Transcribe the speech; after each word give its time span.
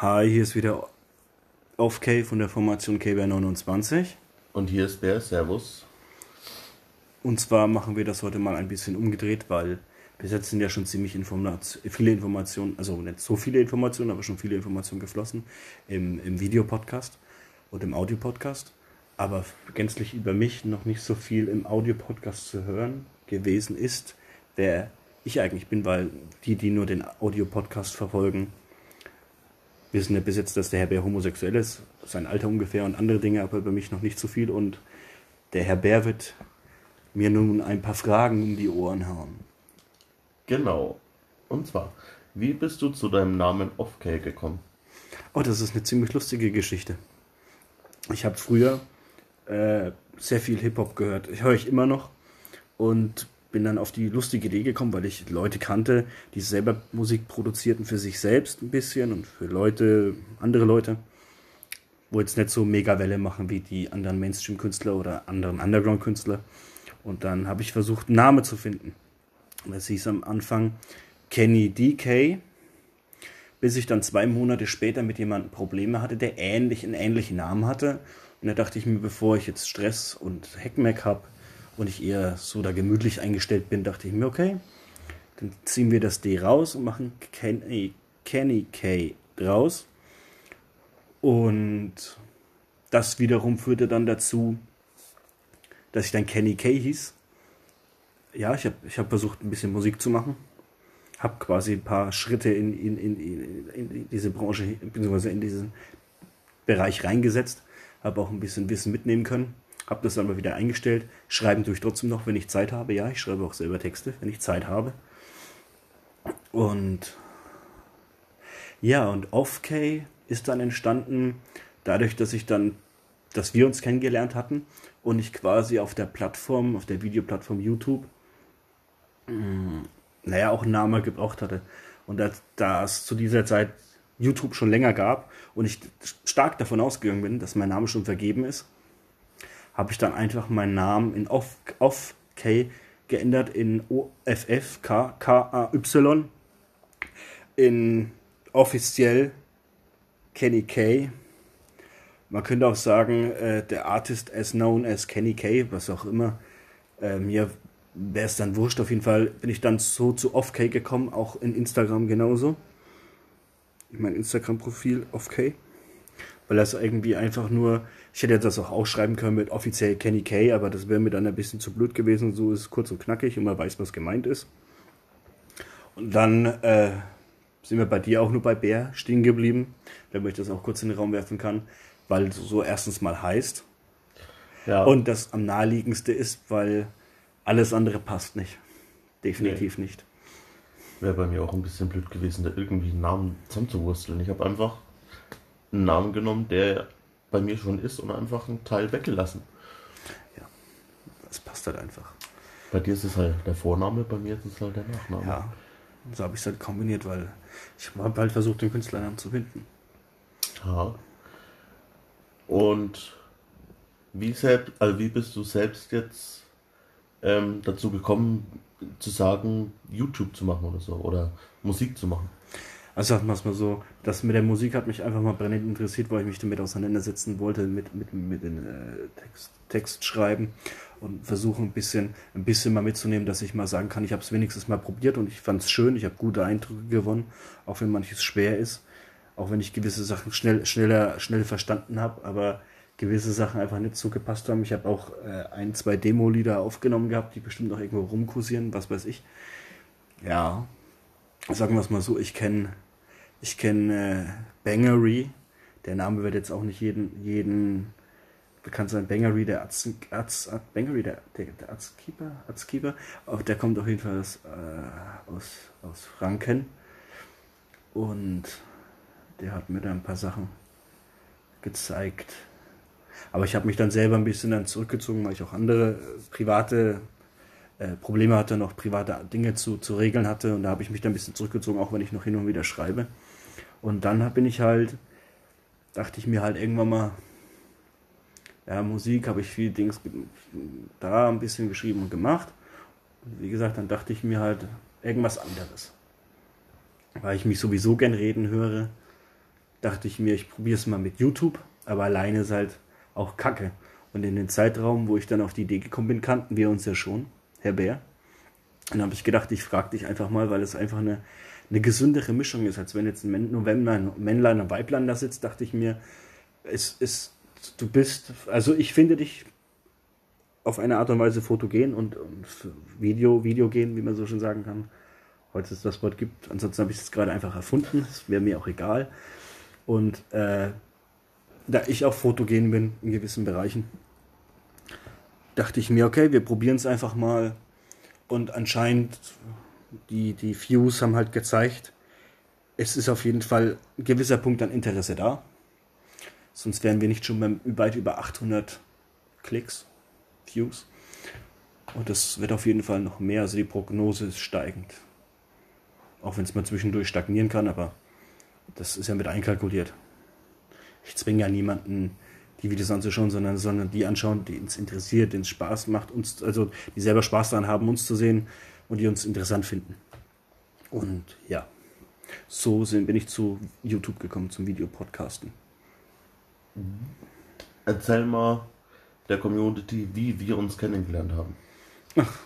Hi, 0.00 0.30
hier 0.30 0.44
ist 0.44 0.54
wieder 0.54 0.88
auf 1.76 1.98
K 1.98 2.22
von 2.22 2.38
der 2.38 2.48
Formation 2.48 3.00
KBR 3.00 3.26
29. 3.26 4.16
Und 4.52 4.70
hier 4.70 4.86
ist 4.86 5.02
der 5.02 5.20
Servus. 5.20 5.86
Und 7.24 7.40
zwar 7.40 7.66
machen 7.66 7.96
wir 7.96 8.04
das 8.04 8.22
heute 8.22 8.38
mal 8.38 8.54
ein 8.54 8.68
bisschen 8.68 8.94
umgedreht, 8.94 9.46
weil 9.48 9.80
bis 10.18 10.30
jetzt 10.30 10.50
sind 10.50 10.60
ja 10.60 10.68
schon 10.68 10.86
ziemlich 10.86 11.16
Informat 11.16 11.80
viele 11.82 12.12
Informationen, 12.12 12.74
also 12.78 12.96
nicht 12.98 13.18
so 13.18 13.34
viele 13.34 13.58
Informationen, 13.58 14.12
aber 14.12 14.22
schon 14.22 14.38
viele 14.38 14.54
Informationen 14.54 15.00
geflossen 15.00 15.42
im, 15.88 16.24
im 16.24 16.38
Videopodcast 16.38 17.18
und 17.72 17.82
im 17.82 17.92
Audiopodcast. 17.92 18.72
Aber 19.16 19.44
gänzlich 19.74 20.14
über 20.14 20.32
mich 20.32 20.64
noch 20.64 20.84
nicht 20.84 21.00
so 21.00 21.16
viel 21.16 21.48
im 21.48 21.66
Audiopodcast 21.66 22.46
zu 22.46 22.62
hören 22.62 23.04
gewesen 23.26 23.76
ist, 23.76 24.14
wer 24.54 24.92
ich 25.24 25.40
eigentlich 25.40 25.66
bin, 25.66 25.84
weil 25.84 26.10
die, 26.44 26.54
die 26.54 26.70
nur 26.70 26.86
den 26.86 27.02
Audiopodcast 27.18 27.96
verfolgen, 27.96 28.52
wissen 29.92 30.14
ja 30.14 30.20
bis 30.20 30.36
jetzt, 30.36 30.56
dass 30.56 30.70
der 30.70 30.80
Herr 30.80 30.86
Bär 30.86 31.04
homosexuell 31.04 31.56
ist, 31.56 31.82
sein 32.04 32.26
Alter 32.26 32.48
ungefähr 32.48 32.84
und 32.84 32.94
andere 32.94 33.18
Dinge, 33.18 33.42
aber 33.42 33.58
über 33.58 33.72
mich 33.72 33.90
noch 33.90 34.02
nicht 34.02 34.18
so 34.18 34.28
viel. 34.28 34.50
Und 34.50 34.80
der 35.52 35.64
Herr 35.64 35.76
Bär 35.76 36.04
wird 36.04 36.34
mir 37.14 37.30
nun 37.30 37.60
ein 37.60 37.82
paar 37.82 37.94
Fragen 37.94 38.42
um 38.42 38.56
die 38.56 38.68
Ohren 38.68 39.08
hauen. 39.08 39.40
Genau. 40.46 40.98
Und 41.48 41.66
zwar, 41.66 41.92
wie 42.34 42.52
bist 42.52 42.82
du 42.82 42.90
zu 42.90 43.08
deinem 43.08 43.36
Namen 43.36 43.70
Offcake 43.76 44.22
gekommen? 44.22 44.58
Oh, 45.34 45.42
das 45.42 45.60
ist 45.60 45.74
eine 45.74 45.82
ziemlich 45.82 46.12
lustige 46.12 46.50
Geschichte. 46.50 46.96
Ich 48.12 48.24
habe 48.24 48.36
früher 48.36 48.80
äh, 49.46 49.92
sehr 50.16 50.40
viel 50.40 50.58
Hip-Hop 50.58 50.96
gehört. 50.96 51.28
Ich 51.28 51.42
höre 51.42 51.54
ich 51.54 51.66
immer 51.66 51.86
noch 51.86 52.10
und 52.76 53.26
bin 53.50 53.64
dann 53.64 53.78
auf 53.78 53.92
die 53.92 54.08
lustige 54.08 54.48
Idee 54.48 54.62
gekommen, 54.62 54.92
weil 54.92 55.04
ich 55.04 55.30
Leute 55.30 55.58
kannte, 55.58 56.04
die 56.34 56.40
selber 56.40 56.82
Musik 56.92 57.28
produzierten 57.28 57.84
für 57.84 57.98
sich 57.98 58.20
selbst 58.20 58.62
ein 58.62 58.70
bisschen 58.70 59.12
und 59.12 59.26
für 59.26 59.46
Leute, 59.46 60.14
andere 60.40 60.64
Leute, 60.64 60.96
wo 62.10 62.20
jetzt 62.20 62.36
nicht 62.36 62.50
so 62.50 62.64
mega 62.64 62.98
Welle 62.98 63.18
machen 63.18 63.48
wie 63.48 63.60
die 63.60 63.90
anderen 63.90 64.18
Mainstream-Künstler 64.18 64.94
oder 64.94 65.28
anderen 65.28 65.60
Underground-Künstler. 65.60 66.40
Und 67.04 67.24
dann 67.24 67.46
habe 67.46 67.62
ich 67.62 67.72
versucht, 67.72 68.08
einen 68.08 68.16
Namen 68.16 68.44
zu 68.44 68.56
finden. 68.56 68.94
Das 69.66 69.86
hieß 69.86 70.06
am 70.08 70.24
Anfang 70.24 70.74
Kenny 71.30 71.70
DK, 71.70 72.38
bis 73.60 73.76
ich 73.76 73.86
dann 73.86 74.02
zwei 74.02 74.26
Monate 74.26 74.66
später 74.66 75.02
mit 75.02 75.18
jemandem 75.18 75.50
Probleme 75.50 76.00
hatte, 76.02 76.16
der 76.16 76.38
ähnlich 76.38 76.84
einen 76.84 76.94
ähnlichen 76.94 77.36
Namen 77.36 77.66
hatte. 77.66 78.00
Und 78.40 78.48
da 78.48 78.54
dachte 78.54 78.78
ich 78.78 78.86
mir, 78.86 78.98
bevor 78.98 79.36
ich 79.36 79.46
jetzt 79.46 79.68
Stress 79.68 80.14
und 80.14 80.48
Heckmeck 80.58 81.04
habe, 81.04 81.22
und 81.78 81.88
ich 81.88 82.02
eher 82.02 82.36
so 82.36 82.60
da 82.60 82.72
gemütlich 82.72 83.20
eingestellt 83.20 83.70
bin, 83.70 83.84
dachte 83.84 84.08
ich 84.08 84.14
mir, 84.14 84.26
okay, 84.26 84.56
dann 85.36 85.52
ziehen 85.64 85.90
wir 85.90 86.00
das 86.00 86.20
D 86.20 86.38
raus 86.40 86.74
und 86.74 86.84
machen 86.84 87.12
Kenny, 87.32 87.94
Kenny 88.24 88.66
K 88.72 89.14
draus. 89.36 89.86
Und 91.20 91.92
das 92.90 93.18
wiederum 93.20 93.58
führte 93.58 93.86
dann 93.86 94.06
dazu, 94.06 94.58
dass 95.92 96.06
ich 96.06 96.12
dann 96.12 96.26
Kenny 96.26 96.56
K 96.56 96.76
hieß. 96.76 97.14
Ja, 98.34 98.54
ich 98.54 98.66
habe 98.66 98.76
ich 98.86 98.98
hab 98.98 99.08
versucht, 99.08 99.42
ein 99.42 99.50
bisschen 99.50 99.72
Musik 99.72 100.02
zu 100.02 100.10
machen. 100.10 100.36
Habe 101.18 101.36
quasi 101.38 101.72
ein 101.72 101.82
paar 101.82 102.12
Schritte 102.12 102.52
in, 102.52 102.76
in, 102.78 102.98
in, 102.98 103.68
in 103.70 104.08
diese 104.10 104.30
Branche, 104.30 104.64
beziehungsweise 104.80 105.30
in 105.30 105.40
diesen 105.40 105.72
Bereich 106.66 107.04
reingesetzt. 107.04 107.62
Habe 108.02 108.20
auch 108.20 108.30
ein 108.30 108.40
bisschen 108.40 108.68
Wissen 108.68 108.92
mitnehmen 108.92 109.22
können 109.22 109.54
habe 109.88 110.00
das 110.02 110.14
dann 110.14 110.26
mal 110.26 110.36
wieder 110.36 110.54
eingestellt. 110.54 111.08
Schreiben 111.28 111.64
tue 111.64 111.74
ich 111.74 111.80
trotzdem 111.80 112.10
noch, 112.10 112.26
wenn 112.26 112.36
ich 112.36 112.48
Zeit 112.48 112.72
habe. 112.72 112.92
Ja, 112.92 113.08
ich 113.08 113.20
schreibe 113.20 113.44
auch 113.44 113.54
selber 113.54 113.78
Texte, 113.78 114.14
wenn 114.20 114.28
ich 114.28 114.40
Zeit 114.40 114.66
habe. 114.66 114.92
Und 116.52 117.16
ja, 118.80 119.08
und 119.08 119.32
Off-K 119.32 120.04
ist 120.28 120.48
dann 120.48 120.60
entstanden 120.60 121.40
dadurch, 121.84 122.16
dass 122.16 122.32
ich 122.32 122.46
dann, 122.46 122.76
dass 123.32 123.54
wir 123.54 123.66
uns 123.66 123.80
kennengelernt 123.80 124.34
hatten 124.34 124.66
und 125.02 125.18
ich 125.18 125.32
quasi 125.32 125.78
auf 125.78 125.94
der 125.94 126.06
Plattform, 126.06 126.76
auf 126.76 126.86
der 126.86 127.02
Videoplattform 127.02 127.60
YouTube, 127.60 128.04
mh, 129.26 129.34
hm, 129.34 129.82
naja, 130.24 130.50
auch 130.50 130.62
einen 130.62 130.72
Namen 130.72 131.02
gebraucht 131.02 131.40
hatte. 131.40 131.62
Und 132.06 132.18
da, 132.18 132.30
da 132.56 132.84
es 132.84 133.06
zu 133.06 133.14
dieser 133.14 133.46
Zeit 133.46 133.70
YouTube 134.18 134.54
schon 134.54 134.70
länger 134.70 134.92
gab 134.92 135.30
und 135.54 135.64
ich 135.64 135.80
stark 136.24 136.58
davon 136.58 136.80
ausgegangen 136.80 137.22
bin, 137.22 137.38
dass 137.38 137.54
mein 137.54 137.68
Name 137.68 137.88
schon 137.88 138.04
vergeben 138.04 138.44
ist, 138.44 138.66
habe 139.78 139.92
ich 139.92 139.98
dann 139.98 140.12
einfach 140.12 140.48
meinen 140.48 140.74
Namen 140.74 141.14
in 141.14 141.28
Off, 141.28 141.56
Off 141.78 142.16
K 142.34 142.68
geändert 143.06 143.48
in 143.48 143.84
OFF 143.88 144.82
K, 144.82 145.14
K 145.20 145.40
A 145.52 145.70
Y 145.72 146.28
in 147.54 148.10
offiziell 148.52 149.30
Kenny 150.34 150.62
K. 150.62 151.10
Man 152.28 152.42
könnte 152.42 152.66
auch 152.66 152.74
sagen, 152.74 153.30
äh, 153.30 153.64
der 153.64 153.86
Artist 153.86 154.34
as 154.34 154.50
known 154.50 154.84
as 154.84 155.06
Kenny 155.06 155.34
K, 155.34 155.70
was 155.70 155.88
auch 155.88 156.04
immer. 156.04 156.40
Äh, 157.00 157.20
mir 157.20 157.48
wäre 157.94 158.26
es 158.26 158.36
dann 158.36 158.56
wurscht. 158.56 158.80
Auf 158.80 158.90
jeden 158.90 159.02
Fall 159.02 159.26
bin 159.26 159.48
ich 159.48 159.60
dann 159.60 159.78
so 159.78 160.12
zu 160.12 160.34
Off 160.34 160.52
K 160.52 160.66
gekommen, 160.66 161.12
auch 161.12 161.40
in 161.40 161.54
Instagram 161.54 162.08
genauso. 162.08 162.56
Mein 163.90 164.16
Instagram-Profil 164.16 165.06
Off 165.12 165.28
K 165.28 165.54
weil 166.48 166.56
das 166.56 166.74
irgendwie 166.74 167.14
einfach 167.14 167.50
nur, 167.50 167.82
ich 168.12 168.22
hätte 168.22 168.34
jetzt 168.34 168.44
das 168.44 168.58
auch 168.58 168.70
ausschreiben 168.70 169.16
können 169.16 169.36
mit 169.36 169.50
offiziell 169.50 169.96
Kenny 169.96 170.22
K, 170.22 170.52
aber 170.52 170.70
das 170.70 170.88
wäre 170.88 170.98
mir 170.98 171.10
dann 171.10 171.26
ein 171.26 171.34
bisschen 171.34 171.60
zu 171.60 171.72
blöd 171.72 171.94
gewesen. 171.94 172.34
So 172.34 172.52
ist 172.52 172.60
es 172.60 172.70
kurz 172.70 172.90
und 172.90 172.98
knackig 172.98 173.36
und 173.38 173.44
man 173.44 173.58
weiß, 173.58 173.78
was 173.78 173.92
gemeint 173.92 174.26
ist. 174.26 174.48
Und 175.94 176.14
dann 176.14 176.46
äh, 176.46 176.90
sind 177.62 177.78
wir 177.78 177.86
bei 177.86 177.98
dir 177.98 178.22
auch 178.22 178.30
nur 178.30 178.40
bei 178.40 178.54
Bär 178.54 178.90
stehen 178.94 179.22
geblieben, 179.22 179.74
damit 180.10 180.32
ich 180.32 180.36
das 180.38 180.50
auch 180.50 180.62
kurz 180.62 180.82
in 180.82 180.88
den 180.88 180.98
Raum 180.98 181.12
werfen 181.12 181.36
kann, 181.36 181.62
weil 182.08 182.32
so 182.32 182.62
erstens 182.62 183.02
mal 183.02 183.22
heißt. 183.22 183.64
Ja. 184.66 184.84
Und 184.84 185.06
das 185.06 185.32
am 185.32 185.44
naheliegendste 185.44 186.12
ist, 186.12 186.42
weil 186.48 186.88
alles 187.44 187.72
andere 187.74 187.98
passt 187.98 188.36
nicht. 188.36 188.58
Definitiv 189.24 189.76
nee. 189.78 189.84
nicht. 189.84 190.04
Wäre 191.00 191.14
bei 191.14 191.26
mir 191.26 191.42
auch 191.42 191.52
ein 191.52 191.62
bisschen 191.62 191.88
blöd 191.88 192.10
gewesen, 192.10 192.44
da 192.44 192.50
irgendwie 192.56 192.90
einen 192.90 193.00
Namen 193.00 193.36
zusammenzuwursteln. 193.48 194.20
Ich 194.20 194.28
habe 194.28 194.44
einfach 194.44 194.78
einen 195.72 195.84
Namen 195.84 196.12
genommen, 196.12 196.48
der 196.48 196.88
bei 197.30 197.40
mir 197.40 197.56
schon 197.56 197.78
ist 197.78 198.00
und 198.00 198.10
einfach 198.10 198.48
einen 198.48 198.64
Teil 198.64 198.90
weggelassen. 198.92 199.42
Ja, 200.36 200.44
das 201.26 201.40
passt 201.40 201.66
halt 201.66 201.78
einfach. 201.78 202.10
Bei 202.72 202.80
dir 202.80 202.94
ist 202.94 203.04
es 203.04 203.16
halt 203.16 203.34
der 203.46 203.54
Vorname, 203.54 204.04
bei 204.04 204.16
mir 204.16 204.34
ist 204.34 204.44
es 204.44 204.60
halt 204.60 204.76
der 204.76 204.84
Nachname. 204.84 205.26
Ja, 205.26 205.52
so 206.12 206.24
habe 206.24 206.34
ich 206.34 206.40
es 206.40 206.46
halt 206.46 206.58
kombiniert, 206.58 207.04
weil 207.04 207.30
ich 207.78 207.90
habe 207.96 208.20
halt 208.20 208.32
versucht, 208.32 208.62
den 208.62 208.72
Künstlernamen 208.72 209.18
zu 209.18 209.30
finden. 209.30 209.66
Ja. 210.64 210.94
Und 212.46 213.14
wie, 214.12 214.32
selbst, 214.32 214.72
also 214.78 214.98
wie 214.98 215.08
bist 215.08 215.36
du 215.36 215.42
selbst 215.42 215.92
jetzt 215.92 216.42
ähm, 217.22 217.60
dazu 217.62 217.90
gekommen, 217.90 218.46
zu 218.98 219.10
sagen, 219.10 219.72
YouTube 219.90 220.34
zu 220.36 220.44
machen 220.44 220.64
oder 220.64 220.80
so 220.80 220.94
oder 220.94 221.32
Musik 221.62 221.96
zu 221.98 222.06
machen? 222.06 222.28
Also 222.98 223.14
sagen 223.14 223.28
wir 223.28 223.34
es 223.34 223.44
mal 223.44 223.54
so, 223.54 223.84
das 224.02 224.24
mit 224.24 224.34
der 224.34 224.42
Musik 224.42 224.74
hat 224.74 224.88
mich 224.88 225.04
einfach 225.04 225.20
mal 225.20 225.32
brennend 225.32 225.62
interessiert, 225.62 226.10
weil 226.10 226.22
ich 226.22 226.26
mich 226.26 226.40
damit 226.40 226.60
auseinandersetzen 226.60 227.38
wollte, 227.38 227.62
mit, 227.62 227.94
mit, 227.94 228.12
mit 228.12 228.42
dem 228.42 228.58
äh, 228.58 228.70
Text, 229.14 229.52
Text 229.68 230.04
schreiben 230.04 230.48
und 231.00 231.24
versuchen 231.24 231.66
ein 231.66 231.70
bisschen, 231.70 232.16
ein 232.34 232.42
bisschen 232.42 232.74
mal 232.74 232.82
mitzunehmen, 232.82 233.24
dass 233.24 233.40
ich 233.40 233.54
mal 233.54 233.68
sagen 233.68 233.88
kann, 233.88 234.02
ich 234.02 234.12
habe 234.12 234.22
es 234.22 234.32
wenigstens 234.32 234.66
mal 234.66 234.78
probiert 234.78 235.16
und 235.16 235.28
ich 235.28 235.40
fand 235.40 235.62
es 235.62 235.70
schön, 235.70 235.94
ich 235.94 236.04
habe 236.04 236.16
gute 236.18 236.44
Eindrücke 236.44 236.88
gewonnen, 236.88 237.26
auch 237.66 237.80
wenn 237.80 237.88
manches 237.88 238.20
schwer 238.20 238.58
ist, 238.58 238.82
auch 239.36 239.52
wenn 239.52 239.60
ich 239.60 239.72
gewisse 239.72 240.02
Sachen 240.02 240.32
schnell, 240.32 240.66
schneller, 240.66 241.20
schnell 241.20 241.44
verstanden 241.44 242.00
habe, 242.00 242.24
aber 242.24 242.62
gewisse 242.96 243.32
Sachen 243.32 243.60
einfach 243.60 243.78
nicht 243.78 243.94
so 243.94 244.10
gepasst 244.10 244.48
haben. 244.48 244.64
Ich 244.64 244.72
habe 244.72 244.88
auch 244.88 245.12
äh, 245.24 245.44
ein, 245.52 245.72
zwei 245.72 245.96
Demo-Lieder 245.96 246.58
aufgenommen 246.58 247.10
gehabt, 247.10 247.36
die 247.36 247.40
bestimmt 247.40 247.68
noch 247.68 247.78
irgendwo 247.78 248.00
rumkursieren, 248.00 248.74
was 248.74 248.90
weiß 248.90 249.04
ich. 249.04 249.22
Ja, 250.26 250.66
sagen 251.48 251.76
wir 251.76 251.80
es 251.80 251.90
mal 251.90 252.00
so, 252.00 252.18
ich 252.18 252.34
kenne 252.34 252.70
ich 253.40 253.56
kenne 253.56 254.24
äh, 254.24 254.26
Bangery. 254.64 255.30
Der 255.84 255.94
Name 255.94 256.22
wird 256.22 256.34
jetzt 256.34 256.50
auch 256.50 256.62
nicht 256.62 256.80
jeden, 256.80 257.22
jeden 257.24 257.94
bekannt 258.62 258.90
sein. 258.90 259.06
Bangery, 259.06 259.44
der 259.44 259.62
Arzt, 259.62 259.88
Arzt, 260.10 260.50
Bangery, 260.74 261.02
der, 261.02 261.22
der, 261.36 261.46
der 261.46 261.70
Arztkeeper, 261.70 262.32
Arztkeeper. 262.46 262.94
Auch 263.26 263.42
der 263.42 263.56
kommt 263.56 263.78
auf 263.78 263.86
jeden 263.86 264.00
Fall 264.00 264.20
aus, 264.20 264.40
äh, 264.44 265.30
aus, 265.30 265.70
aus 265.82 266.04
Franken. 266.04 266.66
Und 267.94 268.44
der 269.40 269.52
hat 269.52 269.70
mir 269.70 269.80
da 269.80 269.90
ein 269.90 270.02
paar 270.02 270.16
Sachen 270.16 270.48
gezeigt. 271.62 272.34
Aber 273.32 273.44
ich 273.44 273.54
habe 273.54 273.66
mich 273.66 273.76
dann 273.76 273.90
selber 273.90 274.16
ein 274.16 274.24
bisschen 274.24 274.50
dann 274.50 274.66
zurückgezogen, 274.66 275.24
weil 275.24 275.32
ich 275.32 275.42
auch 275.42 275.52
andere 275.52 275.92
äh, 275.92 275.96
private 276.30 277.00
äh, 277.78 277.88
Probleme 277.88 278.36
hatte, 278.36 278.56
noch 278.56 278.76
private 278.76 279.24
Dinge 279.32 279.54
zu, 279.54 279.78
zu 279.78 279.96
regeln 279.96 280.26
hatte. 280.26 280.54
Und 280.54 280.64
da 280.64 280.70
habe 280.70 280.82
ich 280.82 280.90
mich 280.90 281.00
dann 281.00 281.12
ein 281.12 281.14
bisschen 281.14 281.34
zurückgezogen, 281.34 281.78
auch 281.78 281.92
wenn 281.92 282.00
ich 282.00 282.12
noch 282.12 282.24
hin 282.24 282.36
und 282.36 282.46
wieder 282.46 282.64
schreibe. 282.64 283.06
Und 283.82 284.04
dann 284.04 284.32
bin 284.34 284.46
ich 284.46 284.60
halt, 284.60 284.96
dachte 285.94 286.18
ich 286.18 286.26
mir 286.26 286.42
halt 286.42 286.56
irgendwann 286.56 286.88
mal, 286.88 287.10
ja, 288.66 288.82
Musik 288.82 289.28
habe 289.28 289.40
ich 289.40 289.48
viel 289.48 289.70
Dings 289.70 290.00
da 291.00 291.28
ein 291.28 291.38
bisschen 291.38 291.68
geschrieben 291.68 292.02
und 292.02 292.10
gemacht. 292.10 292.48
Und 293.24 293.40
wie 293.40 293.50
gesagt, 293.50 293.78
dann 293.78 293.88
dachte 293.88 294.12
ich 294.12 294.24
mir 294.24 294.40
halt 294.40 294.66
irgendwas 295.02 295.38
anderes. 295.38 295.92
Weil 297.20 297.36
ich 297.36 297.44
mich 297.44 297.58
sowieso 297.58 297.96
gern 297.96 298.14
reden 298.14 298.48
höre, 298.48 298.90
dachte 299.80 300.06
ich 300.06 300.18
mir, 300.18 300.34
ich 300.34 300.50
probiere 300.50 300.76
es 300.76 300.86
mal 300.86 300.98
mit 300.98 301.18
YouTube, 301.18 301.58
aber 301.86 302.04
alleine 302.04 302.40
ist 302.40 302.50
halt 302.50 302.78
auch 303.14 303.36
Kacke. 303.36 303.70
Und 304.12 304.24
in 304.24 304.36
den 304.36 304.48
Zeitraum, 304.48 305.08
wo 305.08 305.16
ich 305.16 305.26
dann 305.26 305.40
auf 305.40 305.54
die 305.54 305.62
Idee 305.62 305.78
gekommen 305.78 306.08
bin, 306.08 306.20
kannten 306.20 306.56
wir 306.56 306.70
uns 306.70 306.84
ja 306.84 306.94
schon, 306.94 307.26
Herr 307.60 307.72
Bär. 307.72 308.00
Dann 308.90 309.02
habe 309.02 309.14
ich 309.14 309.24
gedacht, 309.24 309.52
ich 309.52 309.62
frage 309.62 309.90
dich 309.90 310.06
einfach 310.06 310.30
mal, 310.30 310.50
weil 310.50 310.62
es 310.62 310.74
einfach 310.74 310.98
eine, 310.98 311.20
eine 311.70 311.80
gesündere 311.80 312.32
Mischung 312.32 312.66
ist, 312.66 312.78
als 312.78 312.94
wenn 312.94 313.06
jetzt 313.06 313.24
ein 313.24 313.30
Männlein, 313.30 314.12
Männlein 314.16 314.60
und 314.60 314.70
Weiblein 314.70 315.06
da 315.06 315.14
sitzt, 315.14 315.44
dachte 315.44 315.64
ich 315.64 315.74
mir, 315.74 315.98
es 316.64 316.96
ist, 316.98 317.32
du 317.76 317.88
bist, 317.88 318.32
also 318.46 318.74
ich 318.74 318.92
finde 318.92 319.16
dich 319.16 319.44
auf 320.64 320.78
eine 320.78 320.98
Art 320.98 321.10
und 321.10 321.18
Weise 321.18 321.40
fotogen 321.40 321.94
und, 321.94 322.16
und 322.16 322.44
Video, 322.98 323.44
Videogen, 323.44 323.96
wie 323.96 324.02
man 324.02 324.14
so 324.14 324.26
schon 324.26 324.40
sagen 324.40 324.64
kann. 324.64 324.90
Heute 325.54 325.72
ist 325.72 325.84
das 325.84 326.02
Wort 326.02 326.18
gibt. 326.18 326.50
Ansonsten 326.50 326.82
habe 326.82 326.92
ich 326.92 326.98
es 326.98 327.10
gerade 327.10 327.32
einfach 327.32 327.56
erfunden. 327.56 328.04
Das 328.06 328.28
wäre 328.28 328.40
mir 328.40 328.58
auch 328.58 328.66
egal. 328.66 329.08
Und 329.86 330.22
äh, 330.32 330.68
da 331.66 331.82
ich 331.86 332.04
auch 332.04 332.12
fotogen 332.12 332.70
bin 332.70 332.92
in 333.00 333.12
gewissen 333.12 333.44
Bereichen, 333.44 333.84
dachte 335.54 335.80
ich 335.80 335.88
mir, 335.88 336.06
okay, 336.06 336.32
wir 336.32 336.44
probieren 336.44 336.76
es 336.76 336.84
einfach 336.84 337.14
mal. 337.14 337.54
Und 338.28 338.54
anscheinend, 338.54 339.18
die, 340.10 340.34
die 340.34 340.54
Views 340.54 341.02
haben 341.02 341.16
halt 341.16 341.32
gezeigt, 341.32 341.92
es 342.76 342.96
ist 342.96 343.08
auf 343.08 343.24
jeden 343.24 343.42
Fall 343.42 343.78
ein 343.98 344.04
gewisser 344.04 344.38
Punkt 344.38 344.62
an 344.62 344.70
Interesse 344.70 345.14
da. 345.14 345.42
Sonst 346.52 346.84
wären 346.84 347.00
wir 347.00 347.08
nicht 347.08 347.24
schon 347.24 347.60
weit 347.64 347.96
über 347.96 348.18
800 348.18 348.80
Klicks. 349.42 349.86
Views. 350.46 350.86
Und 351.94 352.08
das 352.08 352.40
wird 352.40 352.52
auf 352.52 352.66
jeden 352.66 352.82
Fall 352.82 353.00
noch 353.00 353.20
mehr. 353.20 353.42
Also 353.42 353.56
die 353.56 353.64
Prognose 353.64 354.26
ist 354.26 354.38
steigend. 354.38 354.94
Auch 356.22 356.36
wenn 356.36 356.44
es 356.44 356.54
mal 356.54 356.64
zwischendurch 356.64 357.08
stagnieren 357.08 357.48
kann, 357.48 357.68
aber 357.68 357.92
das 358.74 358.96
ist 358.96 359.08
ja 359.08 359.14
mit 359.14 359.28
einkalkuliert. 359.28 359.92
Ich 361.04 361.16
zwinge 361.16 361.40
ja 361.40 361.48
niemanden, 361.48 362.16
die 362.62 362.70
Videos 362.70 362.90
anzuschauen, 362.90 363.30
sondern, 363.30 363.56
sondern 363.56 363.90
die 363.90 364.04
anschauen, 364.04 364.44
die 364.44 364.58
uns 364.58 364.76
interessiert, 364.76 365.32
denen 365.32 365.42
es 365.42 365.48
Spaß 365.48 365.86
macht, 365.86 366.10
uns, 366.10 366.42
also 366.42 366.70
die 366.96 367.00
selber 367.00 367.22
Spaß 367.22 367.50
daran 367.50 367.68
haben, 367.68 367.88
uns 367.88 368.04
zu 368.04 368.16
sehen 368.16 368.48
und 368.88 368.98
die 368.98 369.06
uns 369.06 369.24
interessant 369.24 369.66
finden. 369.66 369.94
Und 370.90 371.24
ja, 371.48 371.66
so 372.46 372.84
sind, 372.84 373.06
bin 373.06 373.16
ich 373.16 373.28
zu 373.28 373.58
YouTube 373.82 374.20
gekommen, 374.20 374.50
zum 374.50 374.66
Videopodcasten. 374.66 375.52
Erzähl 377.84 378.24
mal, 378.24 378.66
der 379.28 379.38
Community, 379.38 380.08
wie 380.14 380.38
wir 380.40 380.56
uns 380.56 380.78
kennengelernt 380.78 381.32
haben. 381.32 381.56
Ach, 382.16 382.38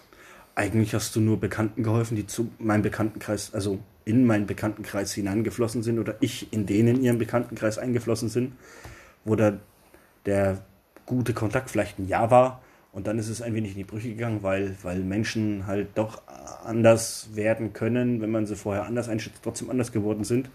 eigentlich 0.54 0.94
hast 0.94 1.14
du 1.14 1.20
nur 1.20 1.38
Bekannten 1.38 1.82
geholfen, 1.82 2.16
die 2.16 2.26
zu 2.26 2.50
meinem 2.58 2.82
Bekanntenkreis, 2.82 3.54
also 3.54 3.78
in 4.04 4.26
meinen 4.26 4.46
Bekanntenkreis 4.46 5.12
hineingeflossen 5.12 5.82
sind 5.82 5.98
oder 5.98 6.16
ich 6.20 6.52
in 6.52 6.66
denen 6.66 6.96
in 6.96 7.02
ihren 7.02 7.18
Bekanntenkreis 7.18 7.78
eingeflossen 7.78 8.28
sind, 8.28 8.54
wo 9.24 9.36
da 9.36 9.58
der 10.26 10.64
gute 11.06 11.34
Kontakt 11.34 11.70
vielleicht 11.70 11.98
ein 11.98 12.08
Jahr 12.08 12.30
war 12.30 12.61
und 12.92 13.06
dann 13.06 13.18
ist 13.18 13.30
es 13.30 13.40
ein 13.40 13.54
wenig 13.54 13.72
in 13.72 13.78
die 13.78 13.84
Brüche 13.84 14.10
gegangen, 14.10 14.42
weil, 14.42 14.76
weil 14.82 15.00
Menschen 15.00 15.66
halt 15.66 15.88
doch 15.94 16.22
anders 16.62 17.30
werden 17.32 17.72
können, 17.72 18.20
wenn 18.20 18.30
man 18.30 18.44
sie 18.44 18.54
vorher 18.54 18.84
anders 18.84 19.08
einschätzt, 19.08 19.40
trotzdem 19.42 19.70
anders 19.70 19.92
geworden 19.92 20.24
sind. 20.24 20.50